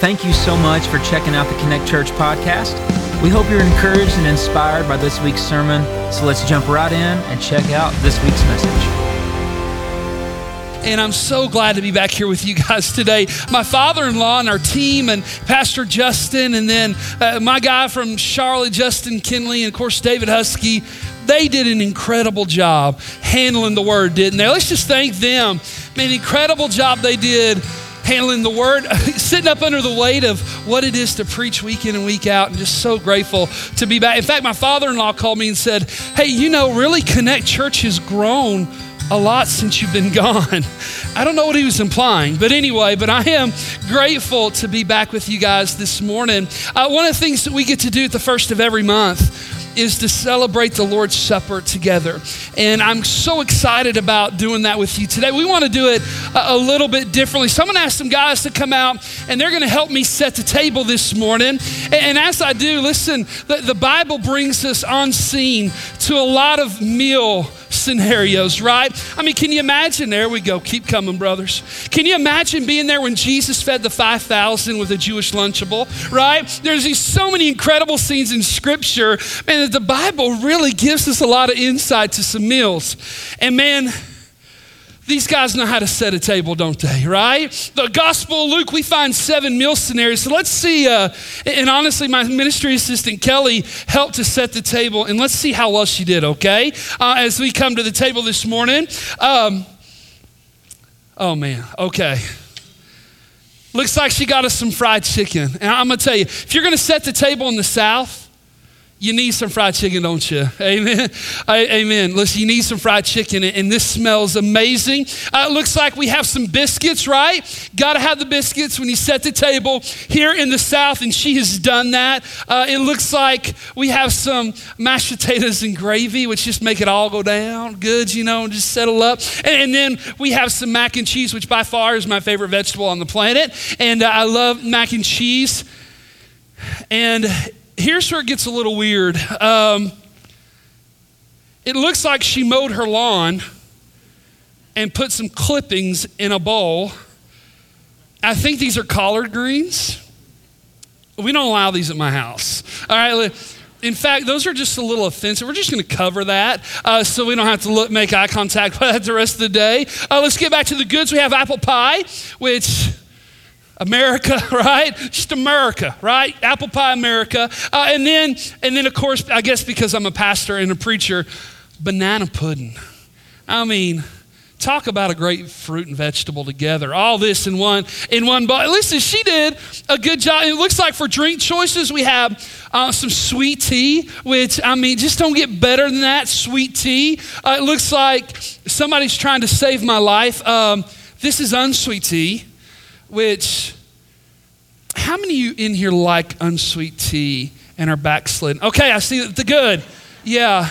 [0.00, 2.72] Thank you so much for checking out the Connect Church podcast.
[3.22, 5.84] We hope you're encouraged and inspired by this week's sermon.
[6.10, 8.70] So let's jump right in and check out this week's message.
[10.86, 13.26] And I'm so glad to be back here with you guys today.
[13.52, 17.88] My father in law and our team, and Pastor Justin, and then uh, my guy
[17.88, 20.82] from Charlotte, Justin Kinley, and of course, David Husky.
[21.26, 24.48] They did an incredible job handling the word, didn't they?
[24.48, 25.60] Let's just thank them.
[25.94, 27.62] Man, incredible job they did
[28.04, 28.84] handling the word,
[29.16, 32.26] sitting up under the weight of what it is to preach week in and week
[32.26, 33.46] out, and just so grateful
[33.76, 34.18] to be back.
[34.18, 37.46] In fact, my father in law called me and said, Hey, you know, really Connect
[37.46, 38.66] Church has grown
[39.10, 40.64] a lot since you've been gone.
[41.16, 43.52] I don't know what he was implying, but anyway, but I am
[43.88, 46.46] grateful to be back with you guys this morning.
[46.74, 48.82] Uh, one of the things that we get to do at the first of every
[48.82, 52.20] month is to celebrate the Lord's Supper together.
[52.56, 55.30] And I'm so excited about doing that with you today.
[55.30, 56.02] We want to do it
[56.34, 57.48] a, a little bit differently.
[57.48, 58.96] So I'm going to ask some guys to come out
[59.28, 61.58] and they're going to help me set the table this morning.
[61.58, 66.24] And, and as I do, listen, the, the Bible brings us on scene to a
[66.24, 68.92] lot of meal scenarios, right?
[69.16, 70.10] I mean, can you imagine?
[70.10, 70.60] There we go.
[70.60, 71.62] Keep coming, brothers.
[71.90, 76.46] Can you imagine being there when Jesus fed the 5,000 with a Jewish Lunchable, right?
[76.62, 79.18] There's these so many incredible scenes in Scripture,
[79.60, 82.96] and the Bible really gives us a lot of insight to some meals.
[83.38, 83.90] And man,
[85.10, 87.04] these guys know how to set a table, don't they?
[87.04, 87.50] Right?
[87.74, 90.22] The Gospel of Luke, we find seven meal scenarios.
[90.22, 90.86] So let's see.
[90.86, 91.08] Uh,
[91.44, 95.70] and honestly, my ministry assistant Kelly helped to set the table, and let's see how
[95.70, 96.22] well she did.
[96.22, 98.86] Okay, uh, as we come to the table this morning.
[99.18, 99.66] Um,
[101.16, 101.64] oh man.
[101.76, 102.18] Okay.
[103.72, 105.48] Looks like she got us some fried chicken.
[105.60, 108.29] And I'm gonna tell you, if you're gonna set the table in the South,
[109.00, 110.46] you need some fried chicken, don't you?
[110.60, 111.08] Amen.
[111.48, 112.14] Amen.
[112.14, 115.06] Listen, you need some fried chicken, and this smells amazing.
[115.32, 117.70] Uh, it looks like we have some biscuits, right?
[117.74, 121.14] Got to have the biscuits when you set the table here in the South, and
[121.14, 122.22] she has done that.
[122.46, 126.88] Uh, it looks like we have some mashed potatoes and gravy, which just make it
[126.88, 129.20] all go down good, you know, and just settle up.
[129.44, 132.48] And, and then we have some mac and cheese, which by far is my favorite
[132.48, 133.50] vegetable on the planet,
[133.80, 135.64] and uh, I love mac and cheese.
[136.90, 137.24] And
[137.80, 139.16] here's where it gets a little weird.
[139.40, 139.92] Um,
[141.64, 143.42] it looks like she mowed her lawn
[144.76, 146.92] and put some clippings in a bowl.
[148.22, 149.96] I think these are collard greens.
[151.18, 152.62] We don't allow these at my house.
[152.88, 153.56] All right.
[153.82, 155.48] In fact, those are just a little offensive.
[155.48, 158.26] We're just going to cover that uh, so we don't have to look, make eye
[158.26, 159.86] contact with that the rest of the day.
[160.10, 161.12] Uh, let's get back to the goods.
[161.12, 162.02] We have apple pie,
[162.38, 162.92] which
[163.80, 164.94] America, right?
[164.94, 166.36] Just America, right?
[166.42, 167.50] Apple pie America.
[167.72, 170.76] Uh, and then, and then of course, I guess because I'm a pastor and a
[170.76, 171.26] preacher,
[171.80, 172.76] banana pudding.
[173.48, 174.04] I mean,
[174.58, 176.94] talk about a great fruit and vegetable together.
[176.94, 178.58] All this in one in one bowl.
[178.70, 179.56] Listen, she did
[179.88, 180.44] a good job.
[180.44, 184.98] It looks like for drink choices we have uh, some sweet tea, which I mean,
[184.98, 186.28] just don't get better than that.
[186.28, 187.18] Sweet tea.
[187.42, 190.46] Uh, it looks like somebody's trying to save my life.
[190.46, 190.84] Um,
[191.20, 192.44] this is unsweet tea
[193.10, 193.74] which,
[194.94, 198.62] how many of you in here like unsweet tea and are backslidden?
[198.62, 199.82] Okay, I see the good.
[200.24, 200.70] Yeah.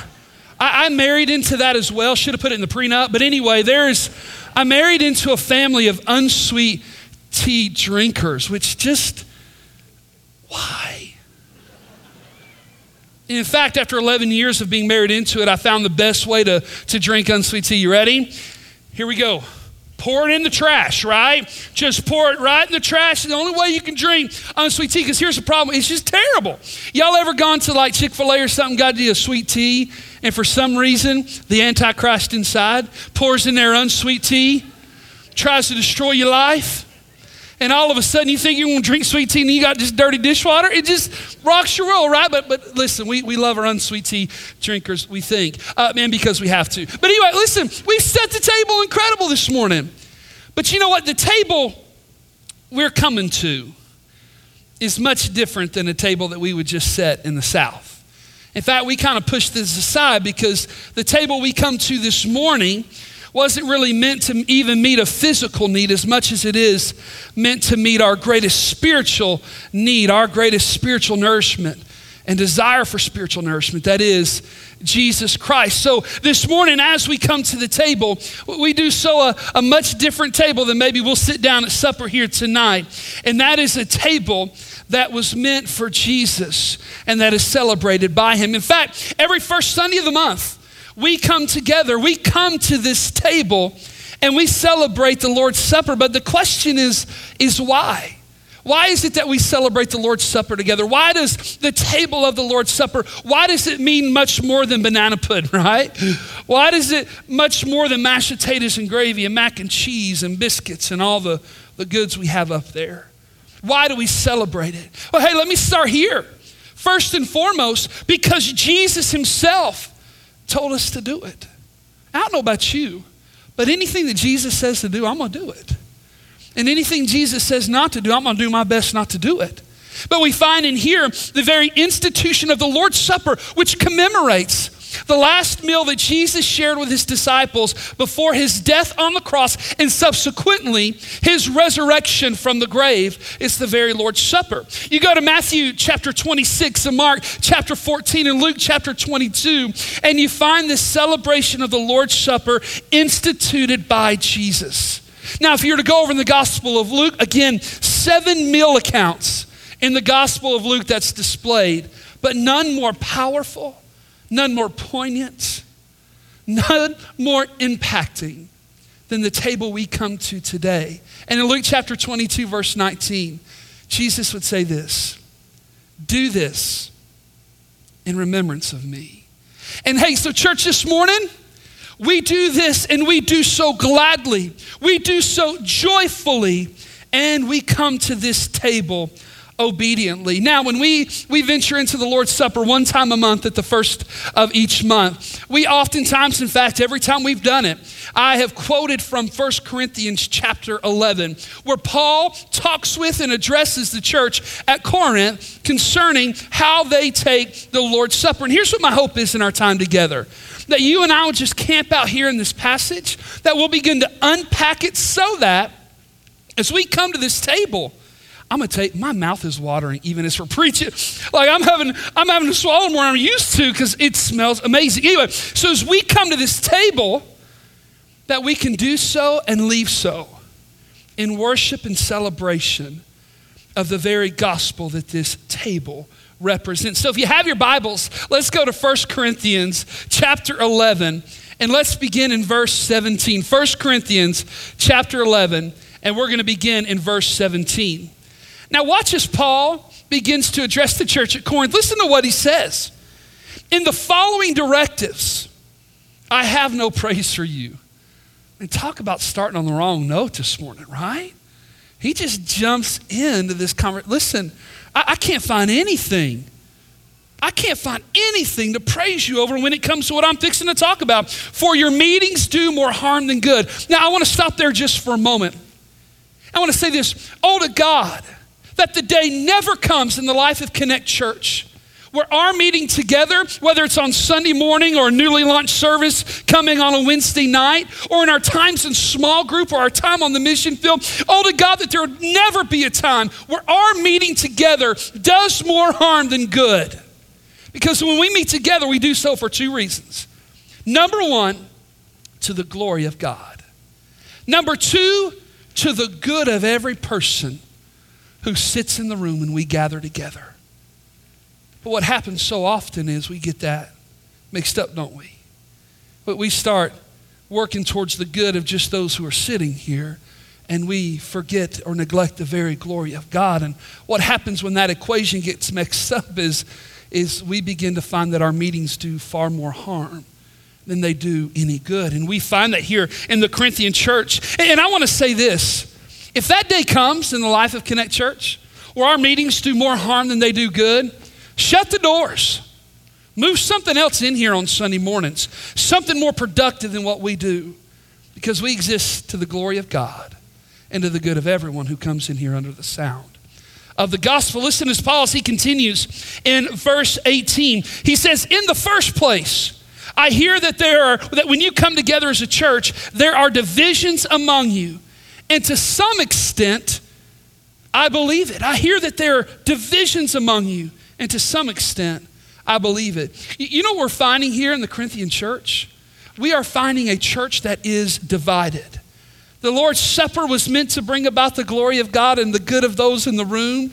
[0.59, 2.16] I, I married into that as well.
[2.16, 3.11] Should have put it in the prenup.
[3.11, 4.09] But anyway, there's,
[4.55, 6.83] I married into a family of unsweet
[7.31, 9.25] tea drinkers, which just,
[10.47, 11.13] why?
[13.27, 16.44] In fact, after 11 years of being married into it, I found the best way
[16.44, 17.75] to, to drink unsweet tea.
[17.75, 18.33] You ready?
[18.94, 19.44] Here we go
[19.99, 21.47] pour it in the trash, right?
[21.73, 23.23] Just pour it right in the trash.
[23.23, 26.59] The only way you can drink unsweet tea, because here's the problem it's just terrible.
[26.93, 29.47] Y'all ever gone to like Chick fil A or something, got to do a sweet
[29.47, 29.91] tea,
[30.23, 34.65] and for some reason, the Antichrist inside pours in there unsweet tea,
[35.35, 36.88] tries to destroy your life?
[37.59, 39.61] And all of a sudden you think you're going to drink sweet tea and you
[39.61, 40.69] got just dirty dishwater.
[40.69, 42.29] It just rocks your world, right?
[42.31, 44.29] But, but listen, we, we love our unsweet tea
[44.61, 46.85] drinkers, we think, uh, man, because we have to.
[46.85, 49.89] But anyway, listen, we set the table incredible this morning.
[50.55, 51.05] But you know what?
[51.05, 51.73] The table
[52.71, 53.71] we're coming to
[54.79, 57.95] is much different than a table that we would just set in the South.
[58.55, 62.25] In fact, we kind of push this aside because the table we come to this
[62.25, 62.83] morning
[63.33, 66.93] wasn't really meant to even meet a physical need as much as it is
[67.35, 69.41] meant to meet our greatest spiritual
[69.71, 71.83] need, our greatest spiritual nourishment
[72.29, 73.83] and desire for spiritual nourishment.
[73.85, 74.43] That is
[74.83, 75.81] Jesus Christ.
[75.81, 79.97] So this morning, as we come to the table, we do so a, a much
[79.97, 82.85] different table than maybe we'll sit down at supper here tonight.
[83.25, 84.53] And that is a table
[84.89, 86.77] that was meant for Jesus
[87.07, 88.53] and that is celebrated by him.
[88.53, 90.58] In fact, every first Sunday of the month,
[91.00, 93.75] we come together, we come to this table
[94.22, 95.96] and we celebrate the Lord's Supper.
[95.96, 97.06] But the question is,
[97.40, 98.18] is why?
[98.63, 100.86] Why is it that we celebrate the Lord's Supper together?
[100.86, 104.84] Why does the table of the Lord's Supper, why does it mean much more than
[104.84, 105.96] banana pudding, right?
[106.46, 110.38] Why does it much more than mashed potatoes and gravy and mac and cheese and
[110.38, 111.42] biscuits and all the,
[111.78, 113.07] the goods we have up there?
[113.62, 114.90] Why do we celebrate it?
[115.12, 116.24] Well, hey, let me start here.
[116.75, 119.96] First and foremost, because Jesus himself
[120.50, 121.48] told us to do it.
[122.13, 123.04] I don't know about you,
[123.56, 125.74] but anything that Jesus says to do, I'm going to do it.
[126.56, 129.18] And anything Jesus says not to do, I'm going to do my best not to
[129.18, 129.62] do it.
[130.10, 134.69] But we find in here the very institution of the Lord's Supper, which commemorates
[135.09, 139.73] the last meal that Jesus shared with his disciples before his death on the cross
[139.73, 140.91] and subsequently
[141.21, 144.65] his resurrection from the grave is the very Lord's Supper.
[144.89, 149.73] You go to Matthew chapter 26 and Mark chapter 14 and Luke chapter 22,
[150.03, 155.01] and you find this celebration of the Lord's Supper instituted by Jesus.
[155.41, 158.77] Now, if you were to go over in the Gospel of Luke, again, seven meal
[158.77, 159.47] accounts
[159.81, 161.89] in the Gospel of Luke that's displayed,
[162.21, 163.81] but none more powerful,
[164.29, 165.63] none more poignant,
[166.47, 168.47] none more impacting
[169.09, 171.01] than the table we come to today.
[171.27, 173.39] And in Luke chapter 22, verse 19,
[173.87, 175.19] Jesus would say this
[176.05, 176.91] Do this
[178.05, 179.25] in remembrance of me.
[179.85, 181.29] And hey, so church this morning,
[181.99, 184.53] we do this and we do so gladly.
[184.81, 186.73] We do so joyfully.
[187.11, 189.09] And we come to this table
[189.59, 190.39] obediently.
[190.39, 193.63] Now, when we, we venture into the Lord's Supper one time a month at the
[193.63, 197.77] first of each month, we oftentimes, in fact, every time we've done it,
[198.15, 204.01] I have quoted from 1 Corinthians chapter 11, where Paul talks with and addresses the
[204.01, 208.45] church at Corinth concerning how they take the Lord's Supper.
[208.45, 210.27] And here's what my hope is in our time together
[210.69, 214.01] that you and I will just camp out here in this passage, that we'll begin
[214.01, 215.71] to unpack it so that
[216.57, 217.91] as we come to this table,
[218.51, 220.92] I'm gonna take my mouth is watering even as we're preaching.
[221.31, 224.62] Like I'm having I'm having to swallow more than I'm used to because it smells
[224.62, 225.06] amazing.
[225.06, 227.24] Anyway, so as we come to this table,
[228.28, 230.28] that we can do so and leave so
[231.18, 233.01] in worship and celebration
[233.75, 236.07] of the very gospel that this table
[236.40, 237.00] represents.
[237.00, 241.24] So if you have your Bibles, let's go to 1 Corinthians chapter 11
[241.60, 243.44] and let's begin in verse 17.
[243.44, 244.46] 1 Corinthians
[244.78, 248.10] chapter 11 and we're going to begin in verse 17.
[248.71, 251.74] Now watch as Paul begins to address the church at Corinth.
[251.74, 252.92] Listen to what he says.
[253.71, 255.48] In the following directives,
[256.30, 257.77] I have no praise for you.
[258.60, 261.33] And talk about starting on the wrong note this morning, right?
[261.98, 264.12] He just jumps into this conversation.
[264.12, 264.51] Listen,
[264.94, 266.45] I, I can't find anything.
[267.42, 270.68] I can't find anything to praise you over when it comes to what I'm fixing
[270.68, 271.30] to talk about.
[271.30, 273.69] For your meetings do more harm than good.
[273.89, 275.56] Now, I want to stop there just for a moment.
[276.54, 278.24] I want to say this Oh, to God,
[278.79, 281.69] that the day never comes in the life of Connect Church
[282.11, 286.79] where our meeting together, whether it's on Sunday morning or a newly launched service coming
[286.79, 290.33] on a Wednesday night, or in our times in small group or our time on
[290.33, 293.93] the mission field, oh to God that there would never be a time where our
[293.95, 296.99] meeting together does more harm than good.
[297.71, 300.27] Because when we meet together, we do so for two reasons.
[300.85, 301.67] Number one,
[302.41, 303.63] to the glory of God.
[304.47, 305.33] Number two,
[305.75, 307.59] to the good of every person
[308.44, 310.56] who sits in the room when we gather together.
[311.84, 313.91] But what happens so often is we get that
[314.51, 315.36] mixed up, don't we?
[316.25, 316.93] But we start
[317.50, 320.19] working towards the good of just those who are sitting here,
[320.67, 323.62] and we forget or neglect the very glory of God.
[323.62, 326.65] And what happens when that equation gets mixed up is,
[327.12, 330.25] is we begin to find that our meetings do far more harm
[330.86, 332.13] than they do any good.
[332.13, 334.60] And we find that here in the Corinthian church.
[334.60, 335.96] And I want to say this
[336.36, 338.59] if that day comes in the life of Connect Church,
[338.93, 341.12] where our meetings do more harm than they do good,
[341.59, 342.62] Shut the doors.
[343.36, 347.75] Move something else in here on Sunday mornings, something more productive than what we do,
[348.33, 350.38] because we exist to the glory of God
[350.89, 353.38] and to the good of everyone who comes in here under the sound
[353.98, 354.63] of the gospel.
[354.63, 357.83] Listen as Paul as he continues in verse 18.
[358.05, 359.83] He says, In the first place,
[360.15, 363.50] I hear that there are that when you come together as a church, there are
[363.50, 365.00] divisions among you.
[365.50, 367.01] And to some extent,
[367.94, 368.62] I believe it.
[368.62, 370.91] I hear that there are divisions among you.
[371.18, 372.27] And to some extent,
[372.68, 373.36] I believe it.
[373.60, 375.89] You know what we're finding here in the Corinthian church?
[376.38, 379.01] We are finding a church that is divided.
[379.62, 382.84] The Lord's Supper was meant to bring about the glory of God and the good
[382.84, 383.91] of those in the room.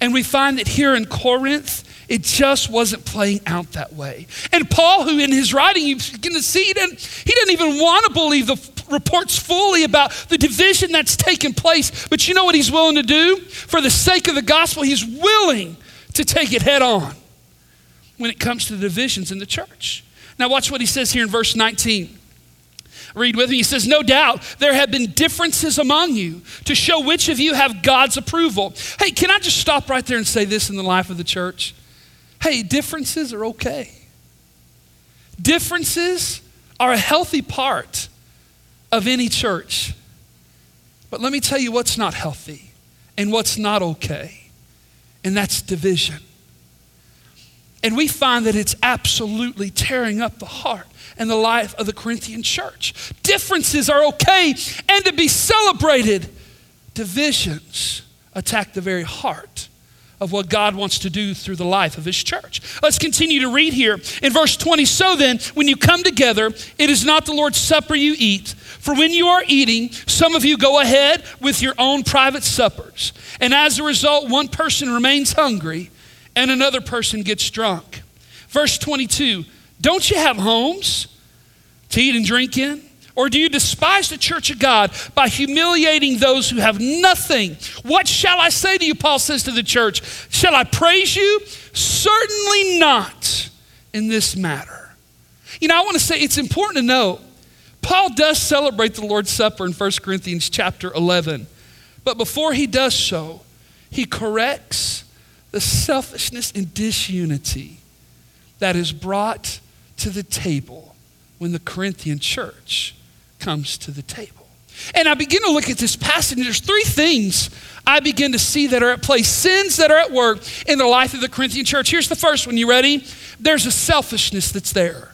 [0.00, 4.26] And we find that here in Corinth, It just wasn't playing out that way.
[4.52, 7.80] And Paul, who in his writing, you begin to see, he didn't, he didn't even
[7.80, 8.56] want to believe the
[8.90, 12.08] reports fully about the division that's taken place.
[12.08, 13.36] But you know what he's willing to do?
[13.38, 15.76] For the sake of the gospel, he's willing
[16.14, 17.14] to take it head on
[18.18, 20.04] when it comes to the divisions in the church.
[20.38, 22.18] Now, watch what he says here in verse 19.
[23.14, 23.56] Read with me.
[23.56, 27.54] He says, No doubt there have been differences among you to show which of you
[27.54, 28.74] have God's approval.
[28.98, 31.24] Hey, can I just stop right there and say this in the life of the
[31.24, 31.74] church?
[32.42, 33.90] Hey, differences are okay.
[35.40, 36.42] Differences
[36.78, 38.08] are a healthy part
[38.92, 39.94] of any church.
[41.10, 42.72] But let me tell you what's not healthy
[43.16, 44.50] and what's not okay,
[45.24, 46.20] and that's division.
[47.82, 50.86] And we find that it's absolutely tearing up the heart
[51.18, 53.12] and the life of the Corinthian church.
[53.22, 54.54] Differences are okay
[54.88, 56.28] and to be celebrated.
[56.94, 58.02] Divisions
[58.34, 59.68] attack the very heart
[60.20, 62.60] of what God wants to do through the life of His church.
[62.82, 64.84] Let's continue to read here in verse 20.
[64.84, 66.46] So then, when you come together,
[66.78, 68.48] it is not the Lord's supper you eat.
[68.48, 73.12] For when you are eating, some of you go ahead with your own private suppers.
[73.40, 75.90] And as a result, one person remains hungry
[76.34, 78.02] and another person gets drunk.
[78.48, 79.44] Verse 22
[79.80, 81.08] Don't you have homes
[81.90, 82.85] to eat and drink in?
[83.16, 87.56] Or do you despise the church of God by humiliating those who have nothing?
[87.82, 88.94] What shall I say to you?
[88.94, 90.02] Paul says to the church.
[90.30, 91.40] Shall I praise you?
[91.72, 93.48] Certainly not
[93.94, 94.90] in this matter.
[95.60, 97.20] You know, I want to say it's important to know
[97.80, 101.46] Paul does celebrate the Lord's Supper in 1 Corinthians chapter 11.
[102.04, 103.40] But before he does so,
[103.88, 105.04] he corrects
[105.52, 107.78] the selfishness and disunity
[108.58, 109.60] that is brought
[109.98, 110.94] to the table
[111.38, 112.94] when the Corinthian church
[113.38, 114.46] comes to the table.
[114.94, 117.50] And I begin to look at this passage, there's three things
[117.86, 120.86] I begin to see that are at play, sins that are at work in the
[120.86, 121.90] life of the Corinthian church.
[121.90, 122.56] Here's the first one.
[122.56, 123.04] You ready?
[123.38, 125.12] There's a selfishness that's there.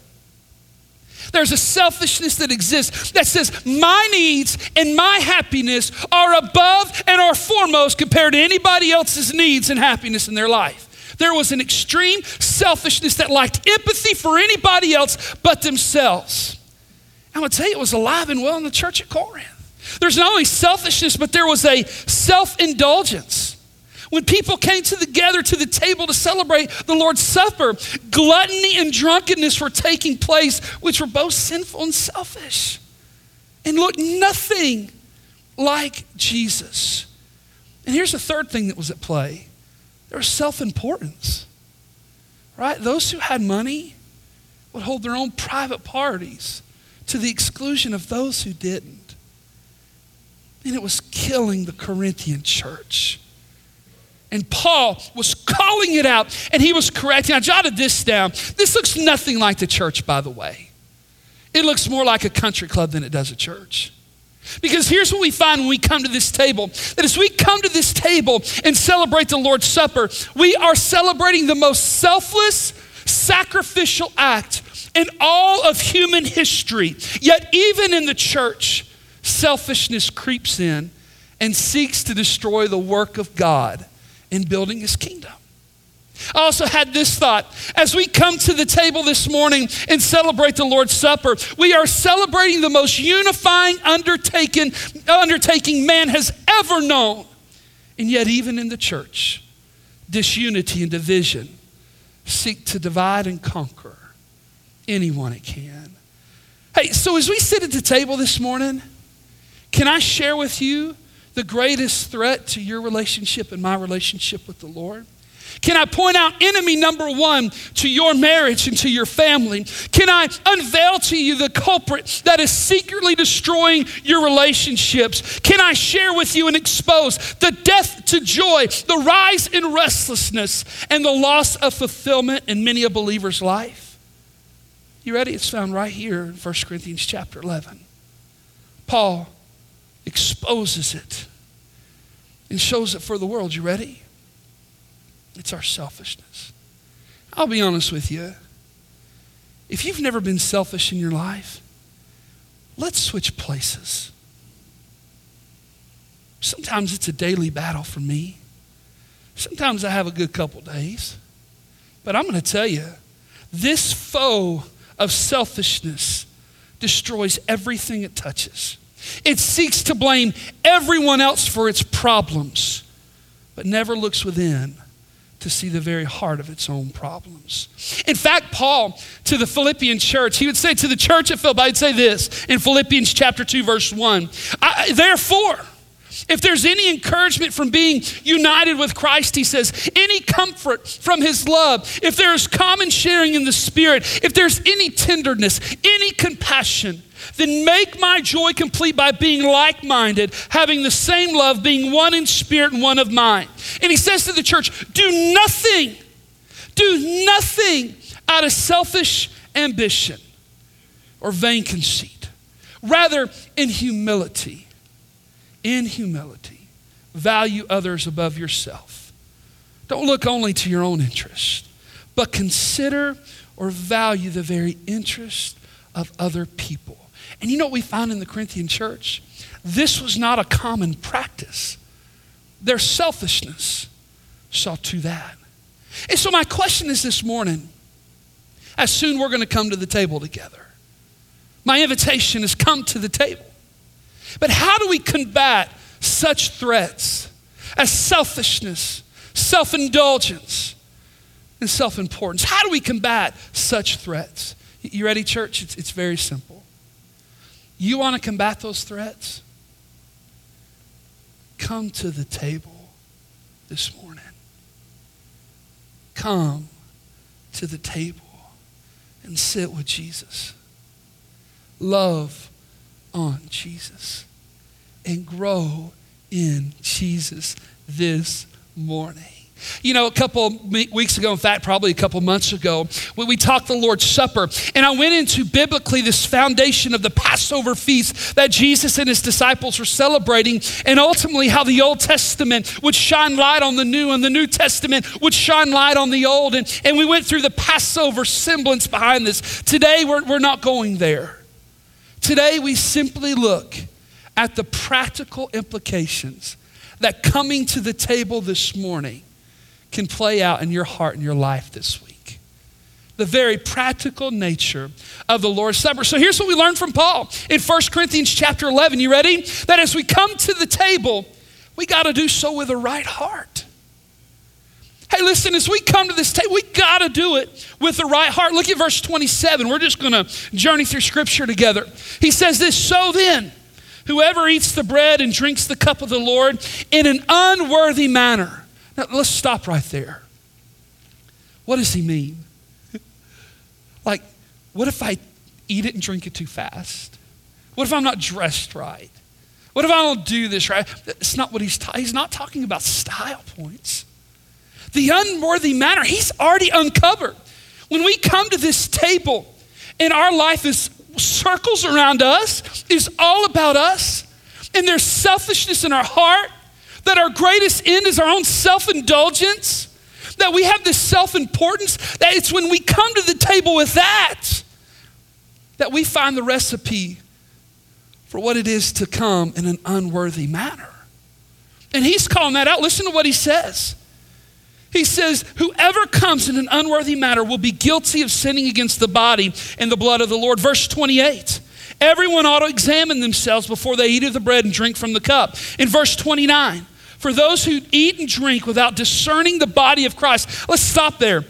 [1.33, 7.21] There's a selfishness that exists that says, My needs and my happiness are above and
[7.21, 11.17] are foremost compared to anybody else's needs and happiness in their life.
[11.19, 16.59] There was an extreme selfishness that lacked empathy for anybody else but themselves.
[17.35, 19.99] I'm going to tell you, it was alive and well in the church at Corinth.
[20.01, 23.57] There's not only selfishness, but there was a self indulgence.
[24.11, 27.75] When people came together to the table to celebrate the Lord's Supper,
[28.11, 32.79] gluttony and drunkenness were taking place, which were both sinful and selfish
[33.65, 34.91] and looked nothing
[35.57, 37.07] like Jesus.
[37.87, 39.49] And here's the third thing that was at play
[40.11, 41.47] there was self importance,
[42.59, 42.79] right?
[42.79, 43.95] Those who had money
[44.75, 46.61] would hold their own private parties
[47.13, 49.15] to the exclusion of those who didn't.
[50.65, 53.21] And it was killing the Corinthian church.
[54.31, 57.35] And Paul was calling it out and he was correcting.
[57.35, 58.31] I jotted this down.
[58.57, 60.71] This looks nothing like the church, by the way.
[61.53, 63.93] It looks more like a country club than it does a church.
[64.63, 67.61] Because here's what we find when we come to this table that as we come
[67.61, 72.73] to this table and celebrate the Lord's Supper, we are celebrating the most selfless,
[73.05, 74.63] sacrificial act
[74.95, 76.97] in all of human history.
[77.21, 78.87] Yet, even in the church,
[79.23, 80.91] selfishness creeps in
[81.41, 83.85] and seeks to destroy the work of God
[84.31, 85.33] in building his kingdom.
[86.35, 90.57] I also had this thought as we come to the table this morning and celebrate
[90.57, 94.73] the Lord's Supper, we are celebrating the most unifying undertaking,
[95.09, 97.27] undertaking man has ever known.
[97.99, 99.45] And yet, even in the church,
[100.09, 101.49] disunity and division
[102.25, 103.97] seek to divide and conquer
[104.89, 105.97] anyone it can.
[106.75, 108.83] Hey, so as we sit at the table this morning,
[109.71, 110.97] can I share with you
[111.35, 115.07] the greatest threat to your relationship and my relationship with the Lord?
[115.61, 119.65] Can I point out enemy number one to your marriage and to your family?
[119.93, 125.41] Can I unveil to you the culprit that is secretly destroying your relationships?
[125.41, 130.65] Can I share with you and expose the death to joy, the rise in restlessness,
[130.89, 133.82] and the loss of fulfillment in many a believer's life?
[135.05, 135.35] You ready?
[135.35, 137.81] It's found right here in 1 Corinthians chapter 11.
[138.87, 139.29] Paul
[140.07, 141.27] exposes it
[142.49, 143.55] and shows it for the world.
[143.55, 144.03] You ready?
[145.35, 146.53] It's our selfishness.
[147.33, 148.35] I'll be honest with you.
[149.69, 151.61] If you've never been selfish in your life,
[152.77, 154.13] let's switch places.
[156.41, 158.39] Sometimes it's a daily battle for me.
[159.35, 161.17] Sometimes I have a good couple days.
[162.05, 162.85] But I'm going to tell you,
[163.53, 164.65] this foe
[164.99, 166.27] of selfishness
[166.79, 168.79] destroys everything it touches.
[169.25, 170.33] It seeks to blame
[170.65, 172.85] everyone else for its problems,
[173.55, 174.77] but never looks within
[175.41, 177.69] to see the very heart of its own problems.
[178.07, 181.63] In fact, Paul to the Philippian church, he would say to the church at Philippi,
[181.63, 184.29] I'd say this in Philippians chapter 2, verse 1.
[184.95, 185.59] Therefore,
[186.29, 191.49] if there's any encouragement from being united with Christ, he says, any comfort from his
[191.49, 197.03] love, if there's common sharing in the Spirit, if there's any tenderness, any compassion,
[197.37, 202.15] then make my joy complete by being like minded, having the same love, being one
[202.15, 203.49] in spirit and one of mind.
[203.81, 205.97] And he says to the church, do nothing,
[206.75, 207.95] do nothing
[208.29, 210.21] out of selfish ambition
[211.21, 212.29] or vain conceit.
[212.83, 214.67] Rather, in humility,
[215.63, 216.69] in humility,
[217.15, 219.13] value others above yourself.
[219.89, 221.69] Don't look only to your own interest,
[222.15, 223.17] but consider
[223.57, 225.59] or value the very interest
[225.95, 226.99] of other people.
[227.41, 229.23] And you know what we found in the Corinthian church?
[229.65, 231.77] This was not a common practice.
[232.61, 233.89] Their selfishness
[234.51, 235.37] saw to that.
[236.09, 237.69] And so, my question is this morning
[238.79, 240.67] as soon we're going to come to the table together.
[241.65, 243.45] My invitation is come to the table.
[244.41, 245.71] But how do we combat
[246.01, 247.31] such threats
[247.77, 249.03] as selfishness,
[249.35, 250.75] self indulgence,
[251.61, 252.45] and self importance?
[252.45, 254.55] How do we combat such threats?
[254.83, 255.63] You ready, church?
[255.63, 256.63] It's, it's very simple.
[257.79, 259.43] You want to combat those threats?
[261.59, 262.89] Come to the table
[263.69, 264.23] this morning.
[266.15, 266.69] Come
[267.55, 268.21] to the table
[269.25, 270.55] and sit with Jesus.
[271.79, 272.51] Love
[273.15, 274.25] on Jesus
[275.05, 275.93] and grow
[276.31, 277.57] in Jesus
[277.89, 279.25] this morning.
[279.83, 283.37] You know, a couple weeks ago, in fact, probably a couple months ago, when we
[283.37, 288.35] talked the Lord's Supper, and I went into biblically this foundation of the Passover feast
[288.35, 293.37] that Jesus and his disciples were celebrating, and ultimately how the Old Testament would shine
[293.37, 296.55] light on the New, and the New Testament would shine light on the Old.
[296.55, 299.63] And, and we went through the Passover semblance behind this.
[299.63, 301.42] Today, we're, we're not going there.
[302.23, 303.75] Today, we simply look
[304.37, 306.57] at the practical implications
[307.01, 309.23] that coming to the table this morning
[309.91, 312.39] can play out in your heart and your life this week.
[313.17, 314.91] The very practical nature
[315.29, 316.05] of the Lord's Supper.
[316.05, 319.01] So here's what we learned from Paul in 1 Corinthians chapter 11.
[319.01, 319.43] You ready?
[319.67, 321.27] That as we come to the table,
[321.77, 323.52] we got to do so with a right heart.
[325.15, 328.07] Hey, listen, as we come to this table, we got to do it with the
[328.07, 328.55] right heart.
[328.55, 329.69] Look at verse 27.
[329.69, 331.87] We're just going to journey through scripture together.
[332.19, 333.53] He says this So then,
[334.07, 338.65] whoever eats the bread and drinks the cup of the Lord in an unworthy manner,
[338.97, 340.23] now, let's stop right there.
[341.67, 342.39] What does he mean?
[344.07, 344.23] like,
[344.73, 345.19] what if I
[345.69, 347.19] eat it and drink it too fast?
[347.75, 349.11] What if I'm not dressed right?
[349.75, 350.87] What if I don't do this right?
[351.07, 354.07] It's not what he's ta- he's not talking about style points.
[354.93, 357.37] The unworthy manner, he's already uncovered.
[357.89, 359.47] When we come to this table
[359.99, 364.27] and our life is circles around us, is all about us,
[364.75, 366.51] and there's selfishness in our heart,
[367.05, 369.89] that our greatest end is our own self indulgence,
[370.39, 373.95] that we have this self importance, that it's when we come to the table with
[373.95, 374.63] that
[375.83, 377.19] that we find the recipe
[378.27, 380.89] for what it is to come in an unworthy manner.
[381.93, 382.81] And he's calling that out.
[382.81, 383.97] Listen to what he says.
[384.93, 389.09] He says, Whoever comes in an unworthy manner will be guilty of sinning against the
[389.09, 390.61] body and the blood of the Lord.
[390.61, 391.61] Verse 28.
[392.01, 395.21] Everyone ought to examine themselves before they eat of the bread and drink from the
[395.21, 395.57] cup.
[395.79, 396.85] In verse 29,
[397.19, 400.69] for those who eat and drink without discerning the body of Christ.
[400.69, 401.45] Let's stop there.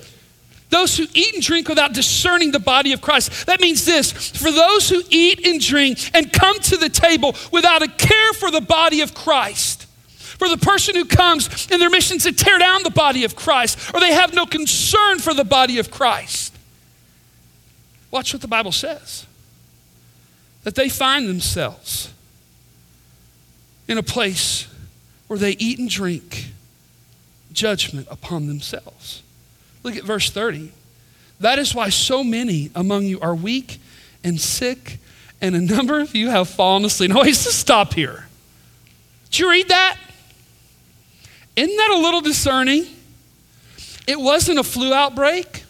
[0.69, 3.47] Those who eat and drink without discerning the body of Christ.
[3.47, 7.83] That means this for those who eat and drink and come to the table without
[7.83, 9.87] a care for the body of Christ.
[10.43, 13.79] For the person who comes in their mission to tear down the body of Christ,
[13.95, 16.53] or they have no concern for the body of Christ.
[18.11, 19.25] Watch what the Bible says
[20.65, 22.13] that they find themselves
[23.87, 24.67] in a place
[25.29, 26.47] where they eat and drink
[27.53, 29.23] judgment upon themselves.
[29.85, 30.73] Look at verse 30.
[31.39, 33.79] That is why so many among you are weak
[34.25, 34.99] and sick,
[35.41, 37.11] and a number of you have fallen asleep.
[37.13, 38.27] Now, wait, just stop here.
[39.31, 39.99] Did you read that?
[41.57, 42.87] Isn't that a little discerning?
[44.07, 45.65] It wasn't a flu outbreak,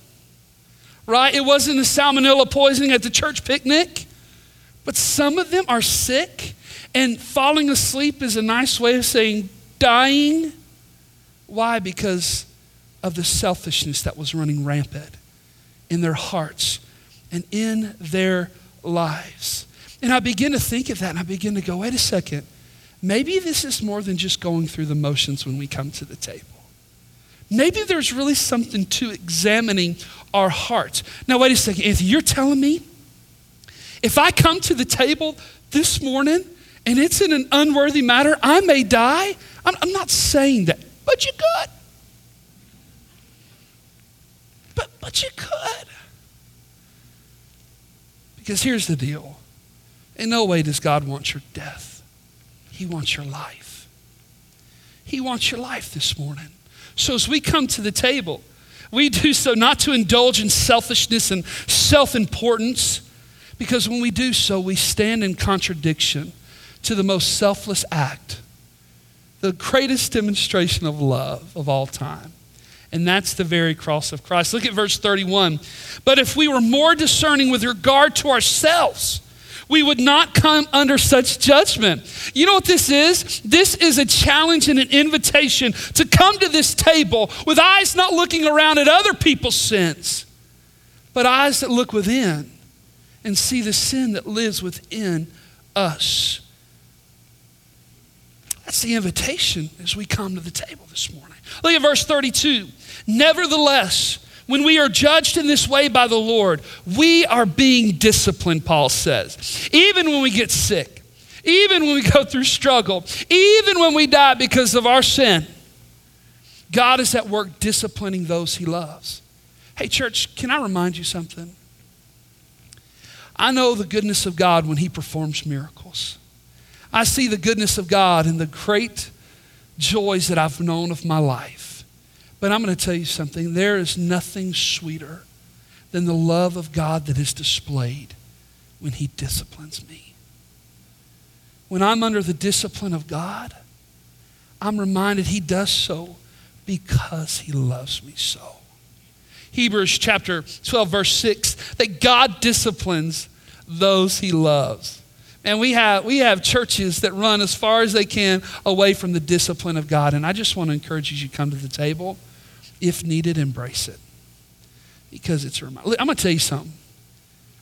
[1.06, 1.34] right?
[1.34, 4.06] It wasn't a salmonella poisoning at the church picnic.
[4.84, 6.54] But some of them are sick
[6.94, 10.52] and falling asleep is a nice way of saying dying.
[11.46, 11.78] Why?
[11.78, 12.46] Because
[13.02, 15.10] of the selfishness that was running rampant
[15.90, 16.80] in their hearts
[17.30, 18.50] and in their
[18.82, 19.66] lives.
[20.02, 22.46] And I begin to think of that and I begin to go, wait a second.
[23.02, 26.16] Maybe this is more than just going through the motions when we come to the
[26.16, 26.46] table.
[27.50, 29.96] maybe there's really something to examining
[30.32, 31.02] our hearts.
[31.26, 32.82] Now, wait a second, Anthony, you're telling me
[34.02, 35.36] if I come to the table
[35.70, 36.44] this morning
[36.86, 39.36] and it's in an unworthy matter, I may die?
[39.64, 41.70] I'm, I'm not saying that, but you could.
[44.74, 45.88] But, but you could.
[48.36, 49.36] Because here's the deal
[50.16, 51.91] in no way does God want your death,
[52.82, 53.86] He wants your life.
[55.04, 56.48] He wants your life this morning.
[56.96, 58.42] So as we come to the table,
[58.90, 63.08] we do so not to indulge in selfishness and self importance,
[63.56, 66.32] because when we do so, we stand in contradiction
[66.82, 68.40] to the most selfless act,
[69.42, 72.32] the greatest demonstration of love of all time.
[72.90, 74.52] And that's the very cross of Christ.
[74.54, 75.60] Look at verse 31.
[76.04, 79.21] But if we were more discerning with regard to ourselves,
[79.72, 82.02] we would not come under such judgment.
[82.34, 83.40] You know what this is?
[83.40, 88.12] This is a challenge and an invitation to come to this table with eyes not
[88.12, 90.26] looking around at other people's sins,
[91.14, 92.52] but eyes that look within
[93.24, 95.26] and see the sin that lives within
[95.74, 96.42] us.
[98.66, 101.38] That's the invitation as we come to the table this morning.
[101.64, 102.66] Look at verse 32.
[103.06, 106.60] Nevertheless, when we are judged in this way by the Lord,
[106.96, 109.68] we are being disciplined, Paul says.
[109.72, 111.02] Even when we get sick,
[111.44, 115.46] even when we go through struggle, even when we die because of our sin,
[116.70, 119.22] God is at work disciplining those he loves.
[119.76, 121.54] Hey, church, can I remind you something?
[123.36, 126.18] I know the goodness of God when he performs miracles.
[126.92, 129.10] I see the goodness of God in the great
[129.78, 131.61] joys that I've known of my life.
[132.42, 135.22] But I'm going to tell you something there is nothing sweeter
[135.92, 138.14] than the love of God that is displayed
[138.80, 140.14] when He disciplines me.
[141.68, 143.54] When I'm under the discipline of God,
[144.60, 146.16] I'm reminded He does so
[146.66, 148.56] because He loves me so.
[149.52, 153.28] Hebrews chapter 12, verse 6, that God disciplines
[153.68, 155.00] those He loves.
[155.44, 159.12] And we have, we have churches that run as far as they can away from
[159.12, 160.12] the discipline of God.
[160.12, 162.18] And I just want to encourage you to come to the table.
[162.82, 164.00] If needed, embrace it.
[165.10, 165.94] Because it's a reminder.
[166.00, 166.72] I'm going to tell you something.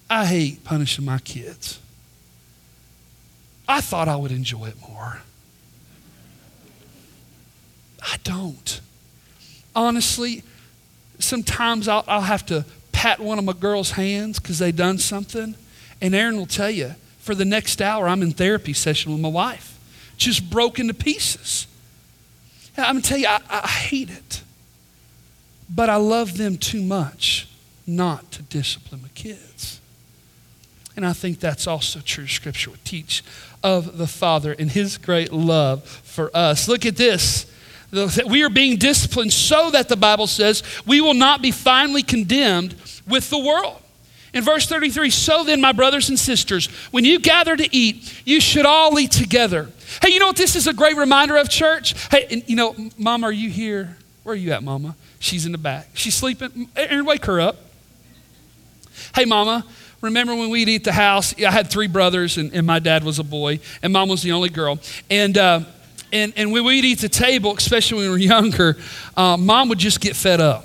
[0.08, 1.78] I hate punishing my kids.
[3.68, 5.20] I thought I would enjoy it more.
[8.02, 8.80] I don't.
[9.76, 10.42] Honestly,
[11.18, 15.54] sometimes I'll, I'll have to pat one of my girls' hands because they done something.
[16.00, 19.28] And Aaron will tell you, for the next hour, I'm in therapy session with my
[19.28, 19.78] wife,
[20.16, 21.66] just broken to pieces.
[22.78, 24.39] I'm going to tell you, I, I hate it.
[25.72, 27.48] But I love them too much
[27.86, 29.80] not to discipline my kids.
[30.96, 32.26] And I think that's also true.
[32.26, 33.22] Scripture would teach
[33.62, 36.68] of the Father and His great love for us.
[36.68, 37.46] Look at this.
[38.26, 42.74] We are being disciplined so that the Bible says we will not be finally condemned
[43.08, 43.80] with the world.
[44.32, 48.40] In verse 33, so then, my brothers and sisters, when you gather to eat, you
[48.40, 49.70] should all eat together.
[50.00, 51.94] Hey, you know what this is a great reminder of, church?
[52.10, 53.96] Hey, and, you know, Mom, are you here?
[54.22, 54.94] Where are you at, Mama?
[55.20, 55.90] She's in the back.
[55.94, 56.68] She's sleeping.
[56.74, 57.56] Aaron, wake her up.
[59.14, 59.64] Hey, Mama,
[60.00, 61.32] remember when we'd eat the house?
[61.40, 64.32] I had three brothers, and, and my dad was a boy, and Mom was the
[64.32, 64.80] only girl.
[65.08, 65.60] And, uh,
[66.12, 68.76] and, and when we'd eat the table, especially when we were younger,
[69.16, 70.64] uh, Mom would just get fed up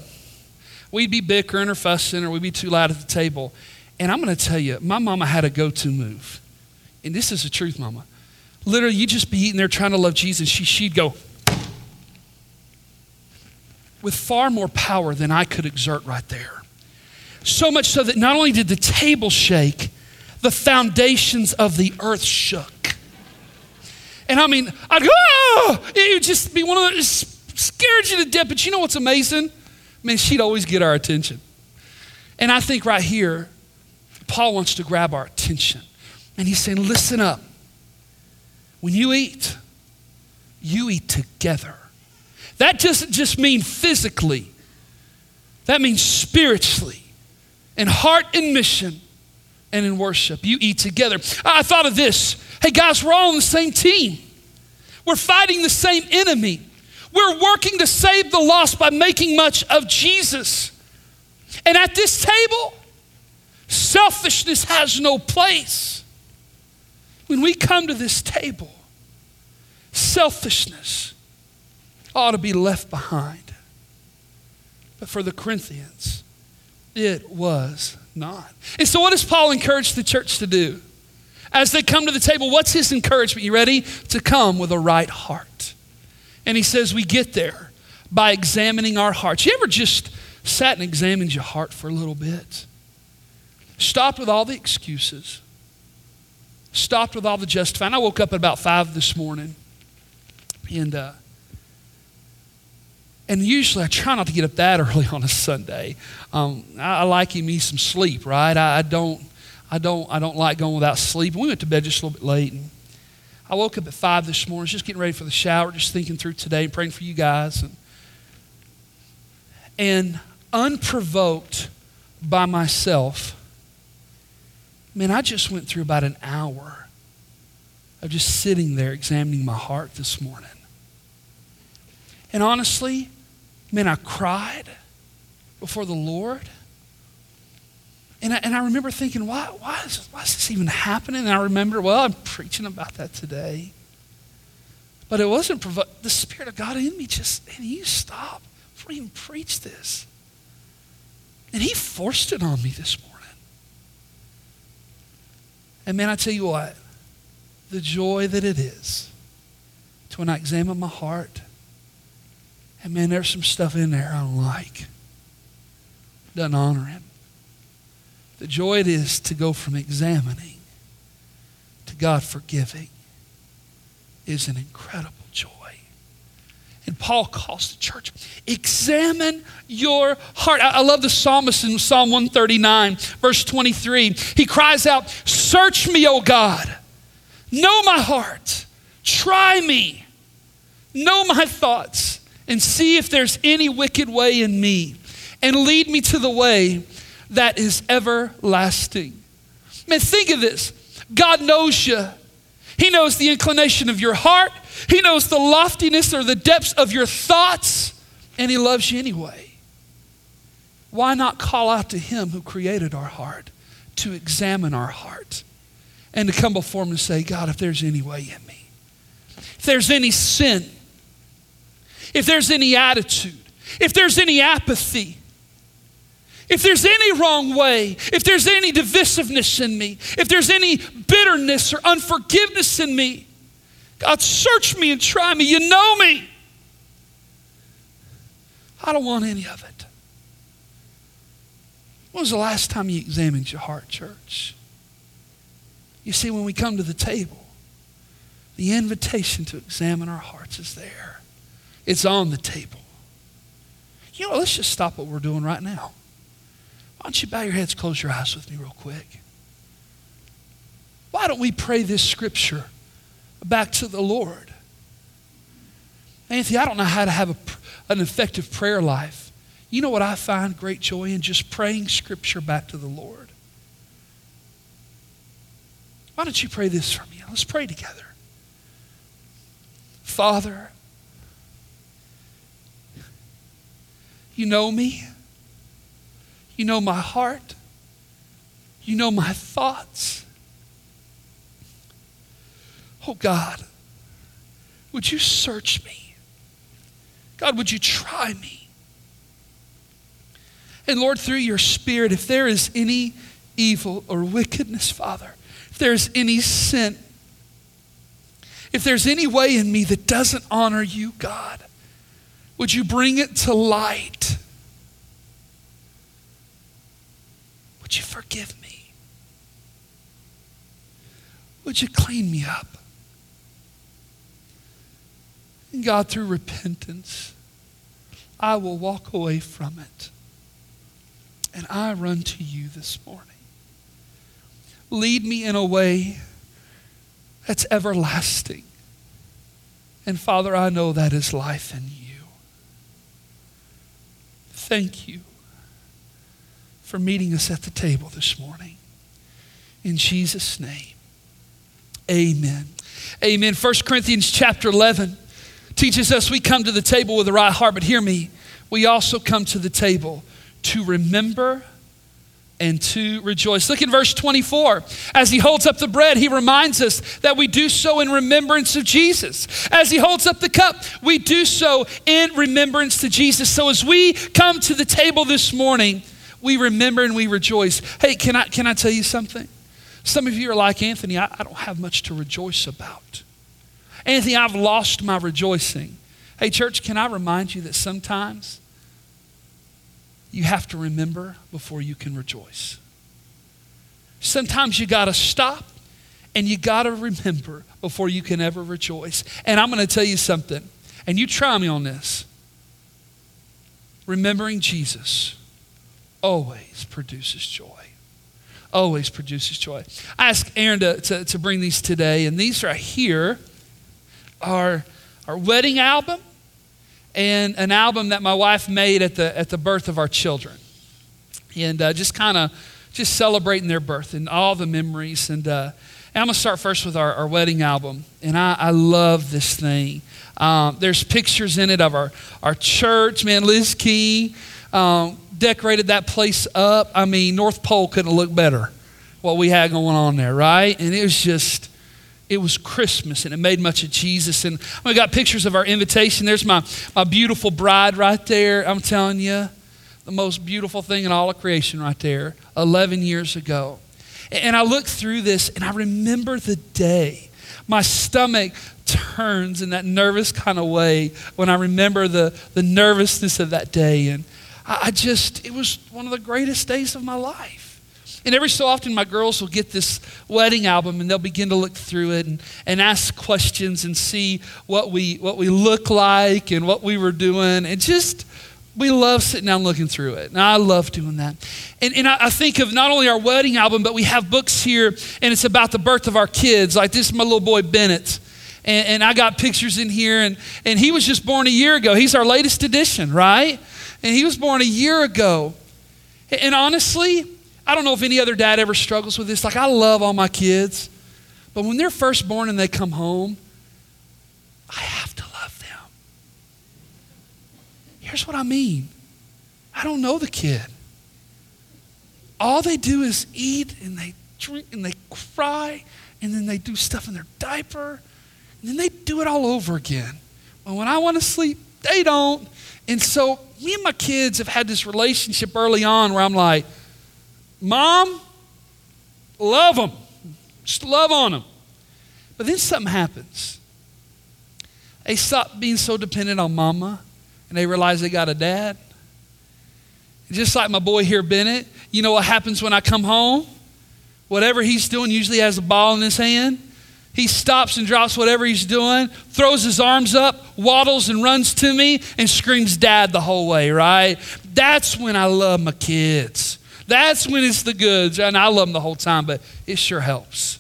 [0.96, 3.54] we'd be bickering or fussing or we'd be too loud at the table.
[4.00, 6.40] And I'm going to tell you, my mama had a go to move.
[7.04, 8.06] And this is the truth, mama.
[8.64, 10.48] Literally, you'd just be eating there trying to love Jesus.
[10.48, 11.14] She, she'd go
[14.06, 16.62] with far more power than I could exert right there.
[17.44, 19.90] So much so that not only did the table shake,
[20.42, 22.96] the foundations of the earth shook.
[24.30, 25.92] And I mean, I'd go, oh!
[25.96, 27.08] it would just be one of those,
[27.56, 28.48] scared you to death.
[28.48, 29.50] But you know what's amazing?
[30.04, 31.42] man, she'd always get our attention.
[32.38, 33.50] And I think right here,
[34.28, 35.82] Paul wants to grab our attention.
[36.38, 37.42] And he's saying, listen up.
[38.82, 39.58] When you eat,
[40.62, 41.76] you eat together.
[42.58, 44.52] That doesn't just mean physically,
[45.66, 47.04] that means spiritually,
[47.78, 49.02] in heart and mission,
[49.72, 50.40] and in worship.
[50.44, 51.18] You eat together.
[51.44, 54.20] I thought of this hey, guys, we're all on the same team,
[55.06, 56.62] we're fighting the same enemy.
[57.16, 60.72] We're working to save the lost by making much of Jesus.
[61.66, 62.74] And at this table,
[63.70, 66.04] selfishness has no place.
[67.28, 68.72] When we come to this table,
[69.94, 71.15] selfishness
[72.16, 73.54] ought to be left behind.
[75.00, 76.24] But for the Corinthians,
[76.96, 78.54] it was not.
[78.80, 80.82] And so, what does Paul encourage the church to do?
[81.52, 83.44] As they come to the table, what's his encouragement?
[83.46, 83.82] You ready?
[84.10, 85.74] To come with a right heart.
[86.46, 87.72] And he says, We get there
[88.12, 89.46] by examining our hearts.
[89.46, 90.12] You ever just
[90.44, 92.66] sat and examined your heart for a little bit?
[93.78, 95.42] Stopped with all the excuses.
[96.72, 97.94] Stopped with all the justifying.
[97.94, 99.56] I woke up at about five this morning,
[100.70, 101.14] and uh,
[103.28, 105.96] and usually I try not to get up that early on a Sunday.
[106.32, 108.56] Um, I, I, like me some sleep, right?
[108.56, 109.22] I, I, don't,
[109.72, 111.36] I don't, I don't like going without sleep.
[111.36, 112.54] We went to bed just a little bit late.
[112.54, 112.70] And
[113.50, 116.18] I woke up at five this morning, just getting ready for the shower, just thinking
[116.18, 117.64] through today and praying for you guys.
[117.64, 117.76] And,
[119.78, 120.20] and
[120.54, 121.70] unprovoked
[122.22, 123.36] by myself,
[124.94, 126.88] man, I just went through about an hour
[128.02, 130.50] of just sitting there examining my heart this morning.
[132.32, 133.10] And honestly,
[133.76, 134.70] man, I cried
[135.60, 136.50] before the Lord.
[138.22, 141.22] And I, and I remember thinking, why, why, is, why is this even happening?
[141.22, 143.74] And I remember, well, I'm preaching about that today.
[145.10, 148.42] But it wasn't provo- the Spirit of God in me just, and you stop
[148.74, 150.08] before I even preach this.
[151.52, 153.28] And he forced it on me this morning.
[155.86, 156.78] And man, I tell you what,
[157.72, 159.12] the joy that it is
[160.12, 161.42] to when I examine my heart,
[162.86, 164.86] and man, there's some stuff in there I don't like.
[166.36, 167.04] Doesn't honor him.
[168.38, 170.60] The joy it is to go from examining
[171.88, 172.90] to God forgiving
[174.28, 175.50] is an incredible joy.
[176.86, 178.12] And Paul calls the church,
[178.46, 180.62] examine your heart.
[180.62, 184.12] I, love the psalmist in Psalm 139, verse 23.
[184.36, 186.78] He cries out, Search me, O God.
[187.52, 188.68] Know my heart.
[189.04, 190.06] Try me.
[190.94, 192.15] Know my thoughts.
[192.48, 194.96] And see if there's any wicked way in me.
[195.42, 196.84] And lead me to the way
[197.32, 199.22] that is everlasting.
[199.88, 200.72] Man, think of this.
[201.14, 202.08] God knows you.
[202.78, 204.52] He knows the inclination of your heart.
[204.90, 207.94] He knows the loftiness or the depths of your thoughts,
[208.38, 209.52] and He loves you anyway.
[210.92, 213.52] Why not call out to Him who created our heart
[213.98, 215.44] to examine our heart
[216.14, 218.70] and to come before Him and say, God, if there's any way in me,
[219.38, 220.70] if there's any sin,
[222.16, 223.38] if there's any attitude,
[223.80, 225.18] if there's any apathy,
[226.48, 231.74] if there's any wrong way, if there's any divisiveness in me, if there's any bitterness
[231.74, 233.28] or unforgiveness in me,
[234.00, 235.44] God, search me and try me.
[235.44, 236.30] You know me.
[238.82, 239.86] I don't want any of it.
[242.12, 244.56] When was the last time you examined your heart, church?
[246.06, 247.46] You see, when we come to the table,
[248.56, 251.20] the invitation to examine our hearts is there.
[251.86, 252.80] It's on the table.
[254.16, 255.92] You know, let's just stop what we're doing right now.
[256.98, 259.20] Why don't you bow your heads, close your eyes with me real quick?
[261.12, 262.66] Why don't we pray this scripture
[263.46, 264.54] back to the Lord?
[266.30, 269.32] Anthony, I don't know how to have a, an effective prayer life.
[269.70, 271.22] You know what I find great joy in?
[271.22, 273.30] Just praying scripture back to the Lord.
[276.16, 277.22] Why don't you pray this for me?
[277.28, 278.06] Let's pray together.
[280.02, 280.72] Father,
[284.36, 285.04] you know me.
[286.56, 287.56] You know my heart.
[288.84, 290.26] You know my thoughts.
[293.08, 293.64] Oh God,
[294.92, 296.16] would you search me?
[297.38, 298.68] God, would you try me?
[300.88, 303.14] And Lord, through your Spirit, if there is any
[303.58, 305.36] evil or wickedness, Father,
[305.70, 306.98] if there's any sin,
[308.72, 311.60] if there's any way in me that doesn't honor you, God,
[312.58, 314.25] would you bring it to light?
[317.86, 318.90] Would you forgive me?
[321.66, 322.66] Would you clean me up?
[325.72, 327.36] And God, through repentance,
[328.40, 330.10] I will walk away from it.
[331.54, 333.38] And I run to you this morning.
[334.90, 336.22] Lead me in a way
[337.46, 338.64] that's everlasting.
[340.08, 342.24] And Father, I know that is life in you.
[344.54, 345.22] Thank you
[346.86, 348.78] for meeting us at the table this morning.
[349.84, 350.94] In Jesus' name,
[352.10, 352.66] amen.
[353.24, 353.56] Amen.
[353.56, 355.18] 1 Corinthians chapter 11
[355.76, 358.30] teaches us we come to the table with a right heart, but hear me,
[358.70, 360.24] we also come to the table
[360.62, 361.64] to remember
[362.60, 363.68] and to rejoice.
[363.68, 364.84] Look in verse 24.
[365.16, 368.76] As he holds up the bread, he reminds us that we do so in remembrance
[368.76, 369.68] of Jesus.
[369.72, 373.50] As he holds up the cup, we do so in remembrance to Jesus.
[373.50, 376.04] So as we come to the table this morning,
[376.46, 377.82] we remember and we rejoice.
[378.00, 379.48] Hey, can I, can I tell you something?
[380.04, 383.24] Some of you are like Anthony, I, I don't have much to rejoice about.
[384.06, 385.98] Anthony, I've lost my rejoicing.
[386.38, 388.62] Hey, church, can I remind you that sometimes
[390.32, 392.78] you have to remember before you can rejoice?
[394.20, 395.64] Sometimes you got to stop
[396.36, 399.24] and you got to remember before you can ever rejoice.
[399.46, 400.62] And I'm going to tell you something,
[401.08, 402.26] and you try me on this.
[404.06, 405.36] Remembering Jesus
[406.26, 407.86] always produces joy.
[408.74, 409.84] Always produces joy.
[410.18, 413.38] I asked Aaron to, to, to bring these today, and these right here
[414.42, 414.84] are
[415.28, 416.20] our wedding album
[417.14, 420.56] and an album that my wife made at the, at the birth of our children.
[421.56, 422.52] And uh, just kind of
[422.92, 425.30] just celebrating their birth and all the memories.
[425.30, 425.72] And, uh,
[426.14, 428.04] and I'm going to start first with our, our wedding album.
[428.24, 430.02] And I, I love this thing.
[430.38, 432.12] Um, there's pictures in it of our,
[432.42, 433.24] our church.
[433.24, 434.36] Man, Liz Key
[434.76, 436.92] um, decorated that place up.
[436.94, 438.72] I mean, North Pole couldn't look better
[439.22, 440.80] what we had going on there, right?
[440.80, 441.70] And it was just
[442.28, 444.46] it was Christmas and it made much of Jesus.
[444.46, 446.26] And we got pictures of our invitation.
[446.26, 446.64] There's my,
[446.96, 448.68] my beautiful bride right there.
[448.68, 449.48] I'm telling you,
[450.06, 453.80] the most beautiful thing in all of creation right there, 11 years ago.
[454.32, 457.30] And I look through this and I remember the day.
[457.68, 458.54] My stomach
[458.86, 463.72] turns in that nervous kind of way when I remember the, the nervousness of that
[463.72, 464.10] day.
[464.10, 464.24] And
[464.68, 467.66] I, just, it was one of the greatest days of my life.
[468.26, 471.56] And every so often, my girls will get this wedding album and they'll begin to
[471.56, 476.50] look through it and, and ask questions and see what we, what we look like
[476.50, 477.68] and what we were doing.
[477.68, 478.26] And just,
[478.76, 480.32] we love sitting down looking through it.
[480.32, 481.36] And I love doing that.
[481.84, 484.64] And, and I, I, think of not only our wedding album, but we have books
[484.64, 484.88] here
[485.22, 486.76] and it's about the birth of our kids.
[486.76, 488.20] Like this is my little boy Bennett.
[488.66, 491.76] And, and I got pictures in here, and, and he was just born a year
[491.76, 491.94] ago.
[491.94, 493.60] He's our latest addition, right?
[494.06, 495.56] And he was born a year ago.
[496.30, 497.26] And honestly,
[497.66, 499.44] I don't know if any other dad ever struggles with this.
[499.44, 500.92] Like, I love all my kids,
[501.56, 503.36] but when they're first born and they come home,
[504.70, 505.90] I have to love them.
[508.00, 508.90] Here's what I mean
[509.74, 510.68] I don't know the kid.
[512.40, 515.84] All they do is eat and they drink and they cry
[516.22, 518.00] and then they do stuff in their diaper
[518.62, 520.20] and then they do it all over again.
[520.64, 522.48] But when I want to sleep, they don't.
[522.88, 526.66] And so me and my kids have had this relationship early on where I'm like,
[527.62, 528.20] Mom,
[529.40, 529.92] love them.
[530.64, 531.44] Just love on them.
[532.38, 533.60] But then something happens.
[535.06, 537.00] They stop being so dependent on mama
[537.50, 538.78] and they realize they got a dad.
[540.32, 543.46] Just like my boy here, Bennett, you know what happens when I come home?
[544.28, 546.58] Whatever he's doing, usually has a ball in his hand.
[547.16, 551.74] He stops and drops whatever he's doing, throws his arms up, waddles and runs to
[551.74, 554.18] me, and screams, Dad, the whole way, right?
[554.54, 556.60] That's when I love my kids.
[556.88, 558.20] That's when it's the goods.
[558.20, 560.60] And I love them the whole time, but it sure helps.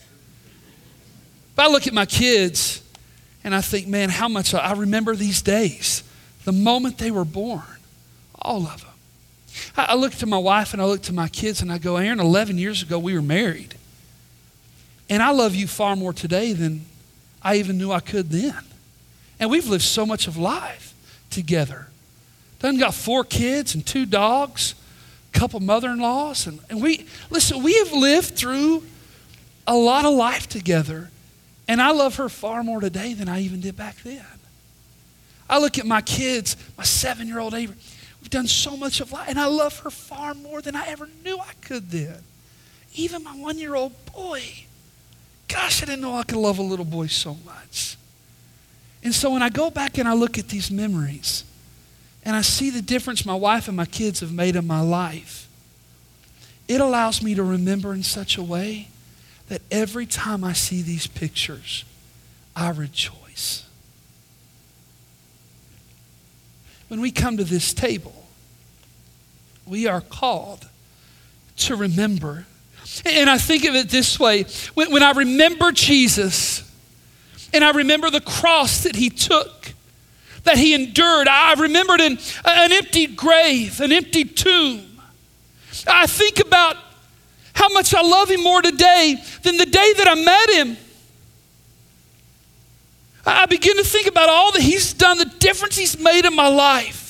[1.51, 2.81] If I look at my kids
[3.43, 6.03] and I think, man, how much I remember these days,
[6.45, 7.63] the moment they were born,
[8.41, 8.91] all of them.
[9.75, 12.19] I look to my wife and I look to my kids and I go, Aaron,
[12.21, 13.75] 11 years ago we were married.
[15.09, 16.85] And I love you far more today than
[17.41, 18.57] I even knew I could then.
[19.39, 20.93] And we've lived so much of life
[21.29, 21.87] together.
[22.59, 24.75] Done got four kids and two dogs
[25.35, 28.83] a couple mother-in-laws and, and we listen we have lived through
[29.67, 31.09] a lot of life together
[31.67, 34.25] and i love her far more today than i even did back then
[35.49, 37.75] i look at my kids my seven-year-old avery
[38.21, 41.09] we've done so much of life and i love her far more than i ever
[41.23, 42.17] knew i could then
[42.93, 44.41] even my one-year-old boy
[45.47, 47.97] gosh i didn't know i could love a little boy so much
[49.03, 51.43] and so when i go back and i look at these memories
[52.25, 55.47] and I see the difference my wife and my kids have made in my life,
[56.67, 58.89] it allows me to remember in such a way
[59.47, 61.85] that every time I see these pictures,
[62.55, 63.67] I rejoice.
[66.87, 68.25] When we come to this table,
[69.67, 70.67] we are called
[71.57, 72.47] to remember.
[73.05, 76.63] And I think of it this way when, when I remember Jesus
[77.53, 79.73] and I remember the cross that he took,
[80.43, 81.27] that he endured.
[81.27, 84.99] I remembered an, an empty grave, an empty tomb.
[85.87, 86.77] I think about
[87.53, 90.77] how much I love him more today than the day that I met him.
[93.25, 96.47] I begin to think about all that he's done, the difference he's made in my
[96.47, 97.04] life.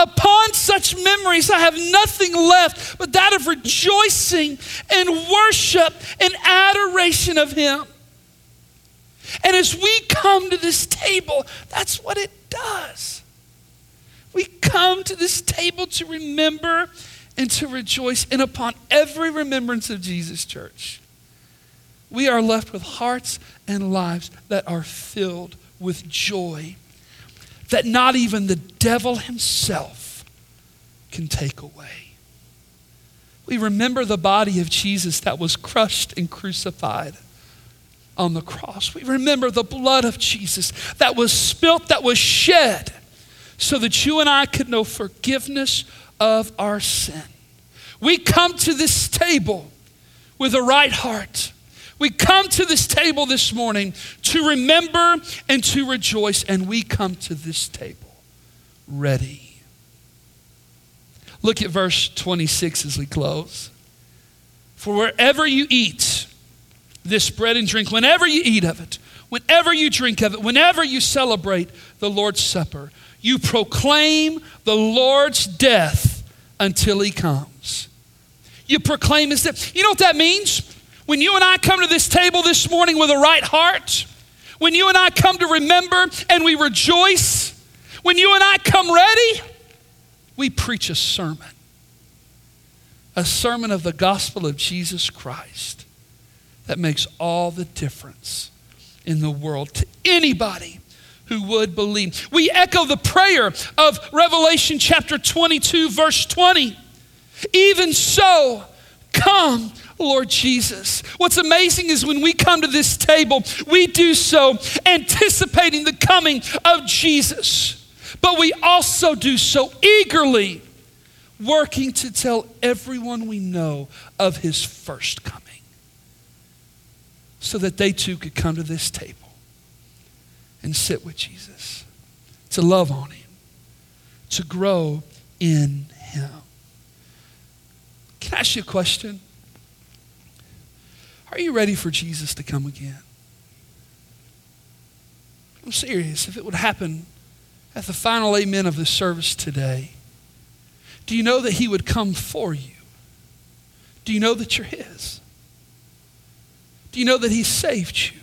[0.00, 4.58] Upon such memories, I have nothing left but that of rejoicing
[4.90, 7.84] and worship and adoration of him.
[9.44, 13.22] And as we come to this table, that's what it does.
[14.32, 16.88] We come to this table to remember
[17.36, 18.26] and to rejoice.
[18.30, 21.00] And upon every remembrance of Jesus, church,
[22.10, 23.38] we are left with hearts
[23.68, 26.76] and lives that are filled with joy.
[27.70, 30.24] That not even the devil himself
[31.10, 32.10] can take away.
[33.46, 37.14] We remember the body of Jesus that was crushed and crucified
[38.16, 38.94] on the cross.
[38.94, 42.92] We remember the blood of Jesus that was spilt, that was shed,
[43.56, 45.84] so that you and I could know forgiveness
[46.20, 47.22] of our sin.
[48.00, 49.70] We come to this table
[50.38, 51.52] with a right heart.
[52.00, 53.92] We come to this table this morning
[54.22, 55.16] to remember
[55.48, 58.16] and to rejoice, and we come to this table
[58.88, 59.58] ready.
[61.42, 63.70] Look at verse 26 as we close.
[64.76, 66.26] For wherever you eat
[67.04, 68.98] this bread and drink, whenever you eat of it,
[69.28, 72.90] whenever you drink of it, whenever you celebrate the Lord's Supper,
[73.20, 76.26] you proclaim the Lord's death
[76.58, 77.88] until he comes.
[78.66, 79.76] You proclaim his death.
[79.76, 80.69] You know what that means?
[81.10, 84.06] When you and I come to this table this morning with a right heart,
[84.60, 87.50] when you and I come to remember and we rejoice,
[88.02, 89.40] when you and I come ready,
[90.36, 91.48] we preach a sermon.
[93.16, 95.84] A sermon of the gospel of Jesus Christ
[96.68, 98.52] that makes all the difference
[99.04, 100.78] in the world to anybody
[101.24, 102.28] who would believe.
[102.30, 106.78] We echo the prayer of Revelation chapter 22, verse 20.
[107.52, 108.62] Even so,
[109.12, 111.02] come, Lord Jesus.
[111.18, 116.42] What's amazing is when we come to this table, we do so anticipating the coming
[116.64, 117.86] of Jesus,
[118.20, 120.62] but we also do so eagerly,
[121.38, 123.88] working to tell everyone we know
[124.18, 125.44] of his first coming
[127.40, 129.14] so that they too could come to this table
[130.62, 131.84] and sit with Jesus,
[132.50, 133.30] to love on him,
[134.28, 135.02] to grow
[135.38, 136.30] in him.
[138.20, 139.20] Can I ask you a question?
[141.32, 142.98] Are you ready for Jesus to come again?
[145.64, 146.26] I'm serious.
[146.26, 147.06] If it would happen
[147.74, 149.92] at the final amen of this service today,
[151.06, 152.74] do you know that He would come for you?
[154.04, 155.20] Do you know that you're His?
[156.92, 158.20] Do you know that He saved you?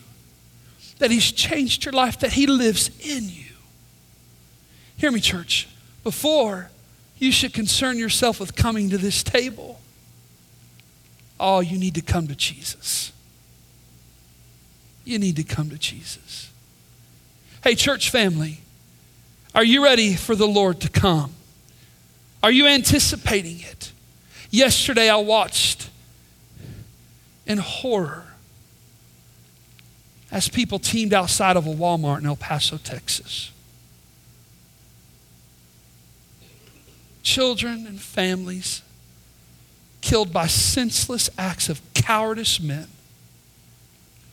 [1.00, 2.20] That He's changed your life?
[2.20, 3.54] That He lives in you?
[4.98, 5.70] Hear me, church.
[6.04, 6.72] Before
[7.20, 9.80] you should concern yourself with coming to this table,
[11.40, 13.12] Oh, you need to come to Jesus.
[15.04, 16.52] You need to come to Jesus.
[17.64, 18.62] Hey, church family,
[19.54, 21.32] are you ready for the Lord to come?
[22.44, 23.92] Are you anticipating it?
[24.50, 25.90] Yesterday, I watched
[27.46, 28.26] in horror
[30.32, 33.52] as people teemed outside of a Walmart in El Paso, Texas.
[37.24, 38.82] Children and families
[40.08, 42.88] killed by senseless acts of cowardice men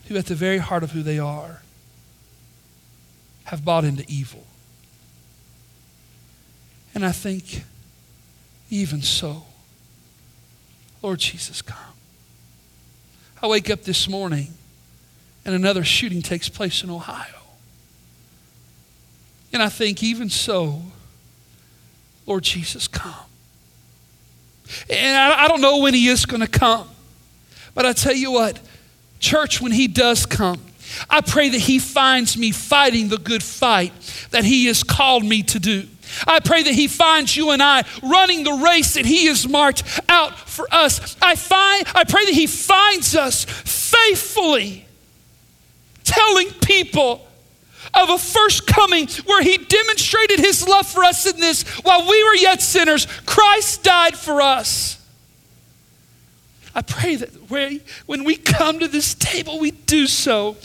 [0.06, 1.62] who, at the very heart of who they are,
[3.46, 4.44] have bought into evil.
[6.94, 7.64] And I think,
[8.70, 9.46] even so,
[11.02, 11.96] Lord Jesus, come.
[13.42, 14.54] I wake up this morning
[15.44, 17.42] and another shooting takes place in Ohio.
[19.52, 20.82] And I think, even so,
[22.26, 23.26] Lord Jesus, come.
[24.88, 26.88] And I, I don't know when he is going to come.
[27.74, 28.58] But I tell you what,
[29.18, 30.60] church, when he does come,
[31.10, 33.92] I pray that he finds me fighting the good fight
[34.30, 35.88] that he has called me to do.
[36.26, 39.82] I pray that he finds you and I running the race that he has marked
[40.08, 41.16] out for us.
[41.20, 44.86] I find I pray that he finds us faithfully
[46.04, 47.26] telling people
[48.00, 52.24] of a first coming where he demonstrated his love for us in this while we
[52.24, 55.00] were yet sinners, Christ died for us.
[56.74, 57.30] I pray that
[58.06, 60.56] when we come to this table, we do so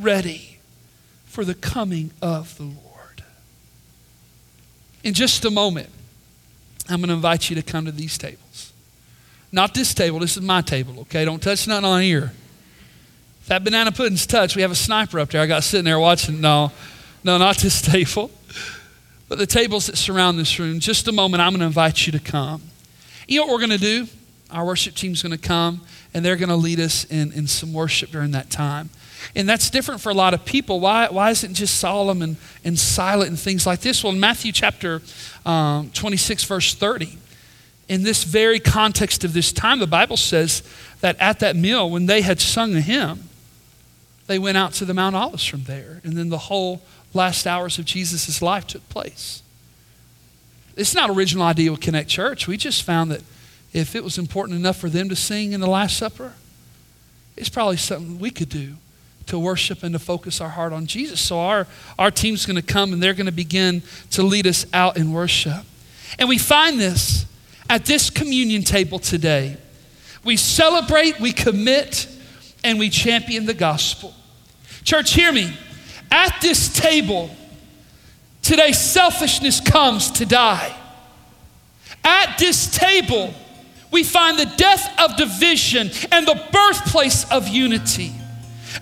[0.00, 0.58] ready
[1.24, 3.24] for the coming of the Lord.
[5.02, 5.90] In just a moment,
[6.88, 8.72] I'm going to invite you to come to these tables.
[9.50, 11.24] Not this table, this is my table, okay?
[11.24, 12.32] Don't touch nothing on here.
[13.46, 15.40] That banana pudding's touched, we have a sniper up there.
[15.40, 16.40] I got sitting there watching.
[16.40, 16.72] No,
[17.22, 18.30] no, not this table,
[19.28, 20.80] but the tables that surround this room.
[20.80, 22.62] Just a moment, I'm going to invite you to come.
[23.28, 24.08] You know what we're going to do?
[24.50, 25.80] Our worship team's going to come
[26.14, 28.90] and they're going to lead us in, in some worship during that time.
[29.34, 30.78] And that's different for a lot of people.
[30.80, 34.02] Why, why isn't just solemn and, and silent and things like this?
[34.04, 35.02] Well, in Matthew chapter
[35.44, 37.18] um, 26, verse 30,
[37.88, 40.62] in this very context of this time, the Bible says
[41.00, 43.25] that at that meal, when they had sung a hymn,
[44.26, 46.00] they went out to the Mount Olives from there.
[46.04, 46.82] And then the whole
[47.14, 49.42] last hours of Jesus' life took place.
[50.76, 52.46] It's not original idea with Connect Church.
[52.46, 53.22] We just found that
[53.72, 56.34] if it was important enough for them to sing in the Last Supper,
[57.36, 58.74] it's probably something we could do
[59.26, 61.20] to worship and to focus our heart on Jesus.
[61.20, 61.66] So our,
[61.98, 65.12] our team's going to come and they're going to begin to lead us out in
[65.12, 65.64] worship.
[66.18, 67.26] And we find this
[67.68, 69.56] at this communion table today.
[70.24, 72.08] We celebrate, we commit,
[72.64, 74.14] and we champion the gospel.
[74.84, 75.56] Church, hear me.
[76.10, 77.30] At this table,
[78.42, 80.76] today selfishness comes to die.
[82.04, 83.34] At this table,
[83.90, 88.12] we find the death of division and the birthplace of unity.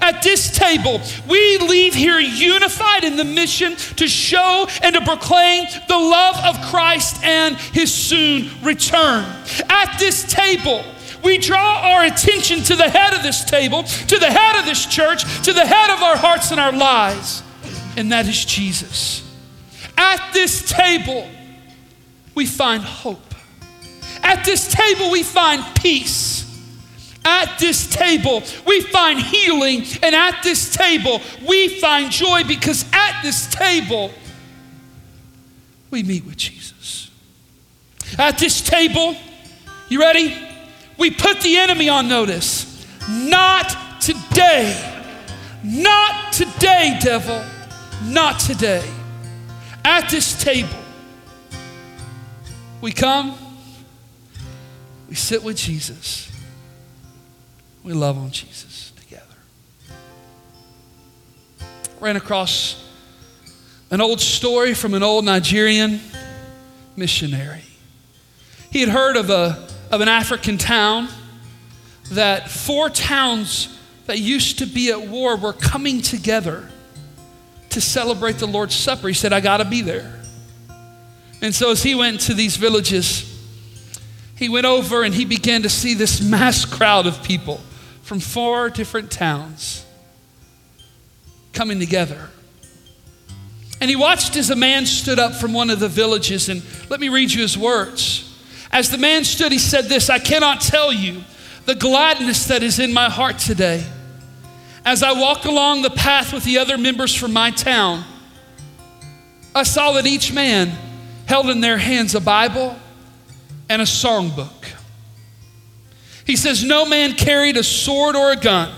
[0.01, 5.65] At this table, we leave here unified in the mission to show and to proclaim
[5.89, 9.25] the love of Christ and his soon return.
[9.69, 10.85] At this table,
[11.25, 14.87] we draw our attention to the head of this table, to the head of this
[14.87, 17.43] church, to the head of our hearts and our lives,
[17.97, 19.23] and that is Jesus.
[19.97, 21.27] At this table,
[22.35, 23.35] we find hope.
[24.23, 26.43] At this table, we find peace.
[27.25, 33.23] At this table, we find healing, and at this table, we find joy because at
[33.23, 34.11] this table,
[35.91, 37.11] we meet with Jesus.
[38.19, 39.17] At this table,
[39.89, 40.44] you ready?
[40.97, 42.87] We put the enemy on notice.
[43.09, 44.93] Not today.
[45.63, 47.45] Not today, devil.
[48.05, 48.85] Not today.
[49.85, 50.79] At this table,
[52.81, 53.35] we come,
[55.09, 56.31] we sit with Jesus.
[57.83, 59.25] We love on Jesus together.
[62.01, 62.83] Ran across
[63.91, 66.01] an old story from an old Nigerian
[66.97, 67.65] missionary.
[68.71, 71.09] He had heard of, a, of an African town
[72.11, 76.69] that four towns that used to be at war were coming together
[77.71, 79.07] to celebrate the Lord's Supper.
[79.07, 80.21] He said, I got to be there.
[81.41, 83.31] And so as he went to these villages,
[84.37, 87.61] he went over and he began to see this mass crowd of people
[88.03, 89.87] from four different towns
[91.53, 92.31] coming together.
[93.81, 97.01] And he watched as a man stood up from one of the villages, and let
[97.01, 98.34] me read you his words.
[98.75, 101.23] As the man stood, he said, This I cannot tell you
[101.65, 103.87] the gladness that is in my heart today.
[104.85, 108.03] As I walk along the path with the other members from my town,
[109.55, 110.73] I saw that each man
[111.27, 112.77] held in their hands a Bible
[113.69, 114.73] and a songbook.
[116.27, 118.75] He says, No man carried a sword or a gun.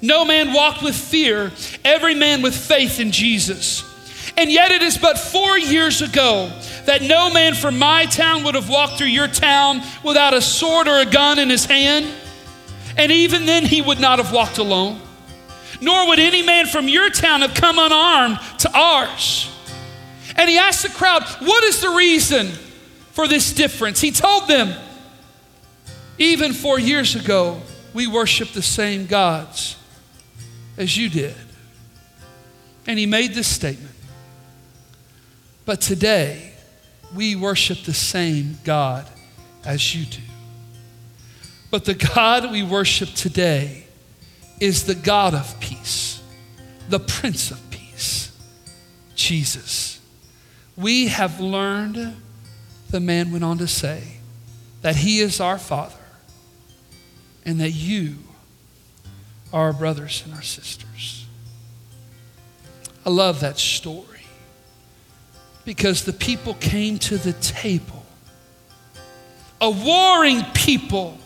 [0.00, 1.50] No man walked with fear,
[1.84, 3.82] every man with faith in Jesus.
[4.40, 6.50] And yet it is but four years ago
[6.86, 10.88] that no man from my town would have walked through your town without a sword
[10.88, 12.10] or a gun in his hand.
[12.96, 14.98] And even then, he would not have walked alone.
[15.82, 19.54] Nor would any man from your town have come unarmed to ours.
[20.36, 22.46] And he asked the crowd, What is the reason
[23.12, 24.00] for this difference?
[24.00, 24.72] He told them,
[26.16, 27.60] even four years ago,
[27.92, 29.76] we worshiped the same gods
[30.78, 31.36] as you did.
[32.86, 33.89] And he made this statement.
[35.70, 36.50] But today,
[37.14, 39.06] we worship the same God
[39.64, 40.20] as you do.
[41.70, 43.84] But the God we worship today
[44.58, 46.20] is the God of peace,
[46.88, 48.36] the Prince of Peace,
[49.14, 50.00] Jesus.
[50.76, 52.16] We have learned,
[52.90, 54.16] the man went on to say,
[54.82, 55.94] that he is our Father
[57.44, 58.16] and that you
[59.52, 61.26] are our brothers and our sisters.
[63.06, 64.09] I love that story
[65.64, 68.04] because the people came to the table.
[69.60, 71.18] A warring people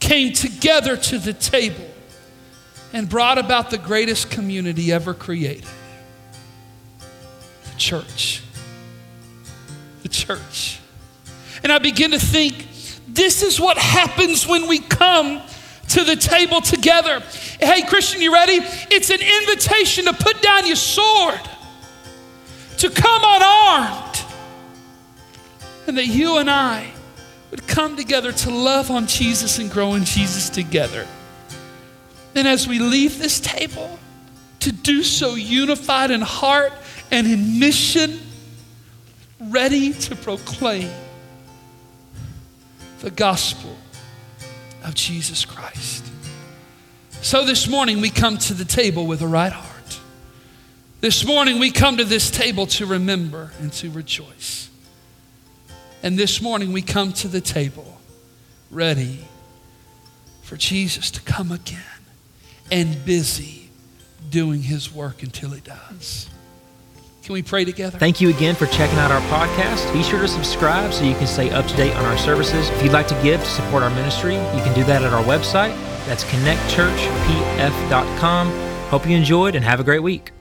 [0.00, 1.88] came together to the table
[2.92, 5.66] and brought about the greatest community ever created
[7.74, 8.42] the church.
[10.02, 10.78] The church.
[11.62, 12.66] And I begin to think
[13.08, 15.40] this is what happens when we come
[15.88, 17.20] to the table together.
[17.60, 18.58] Hey, Christian, you ready?
[18.90, 21.40] It's an invitation to put down your sword,
[22.84, 24.22] to come unarmed,
[25.86, 26.92] and that you and I
[27.50, 31.06] would come together to love on Jesus and grow in Jesus together.
[32.34, 33.98] And as we leave this table,
[34.60, 36.72] to do so unified in heart
[37.10, 38.20] and in mission,
[39.40, 40.90] ready to proclaim
[43.00, 43.76] the gospel
[44.84, 46.04] of Jesus Christ.
[47.22, 49.73] So this morning we come to the table with a right heart.
[51.04, 54.70] This morning we come to this table to remember and to rejoice.
[56.02, 58.00] And this morning we come to the table
[58.70, 59.28] ready
[60.40, 61.82] for Jesus to come again
[62.72, 63.68] and busy
[64.30, 66.30] doing his work until he does.
[67.22, 67.98] Can we pray together?
[67.98, 69.92] Thank you again for checking out our podcast.
[69.92, 72.70] Be sure to subscribe so you can stay up to date on our services.
[72.70, 75.24] If you'd like to give to support our ministry, you can do that at our
[75.24, 75.74] website.
[76.06, 80.33] That's connectchurchpf.com Hope you enjoyed and have a great week.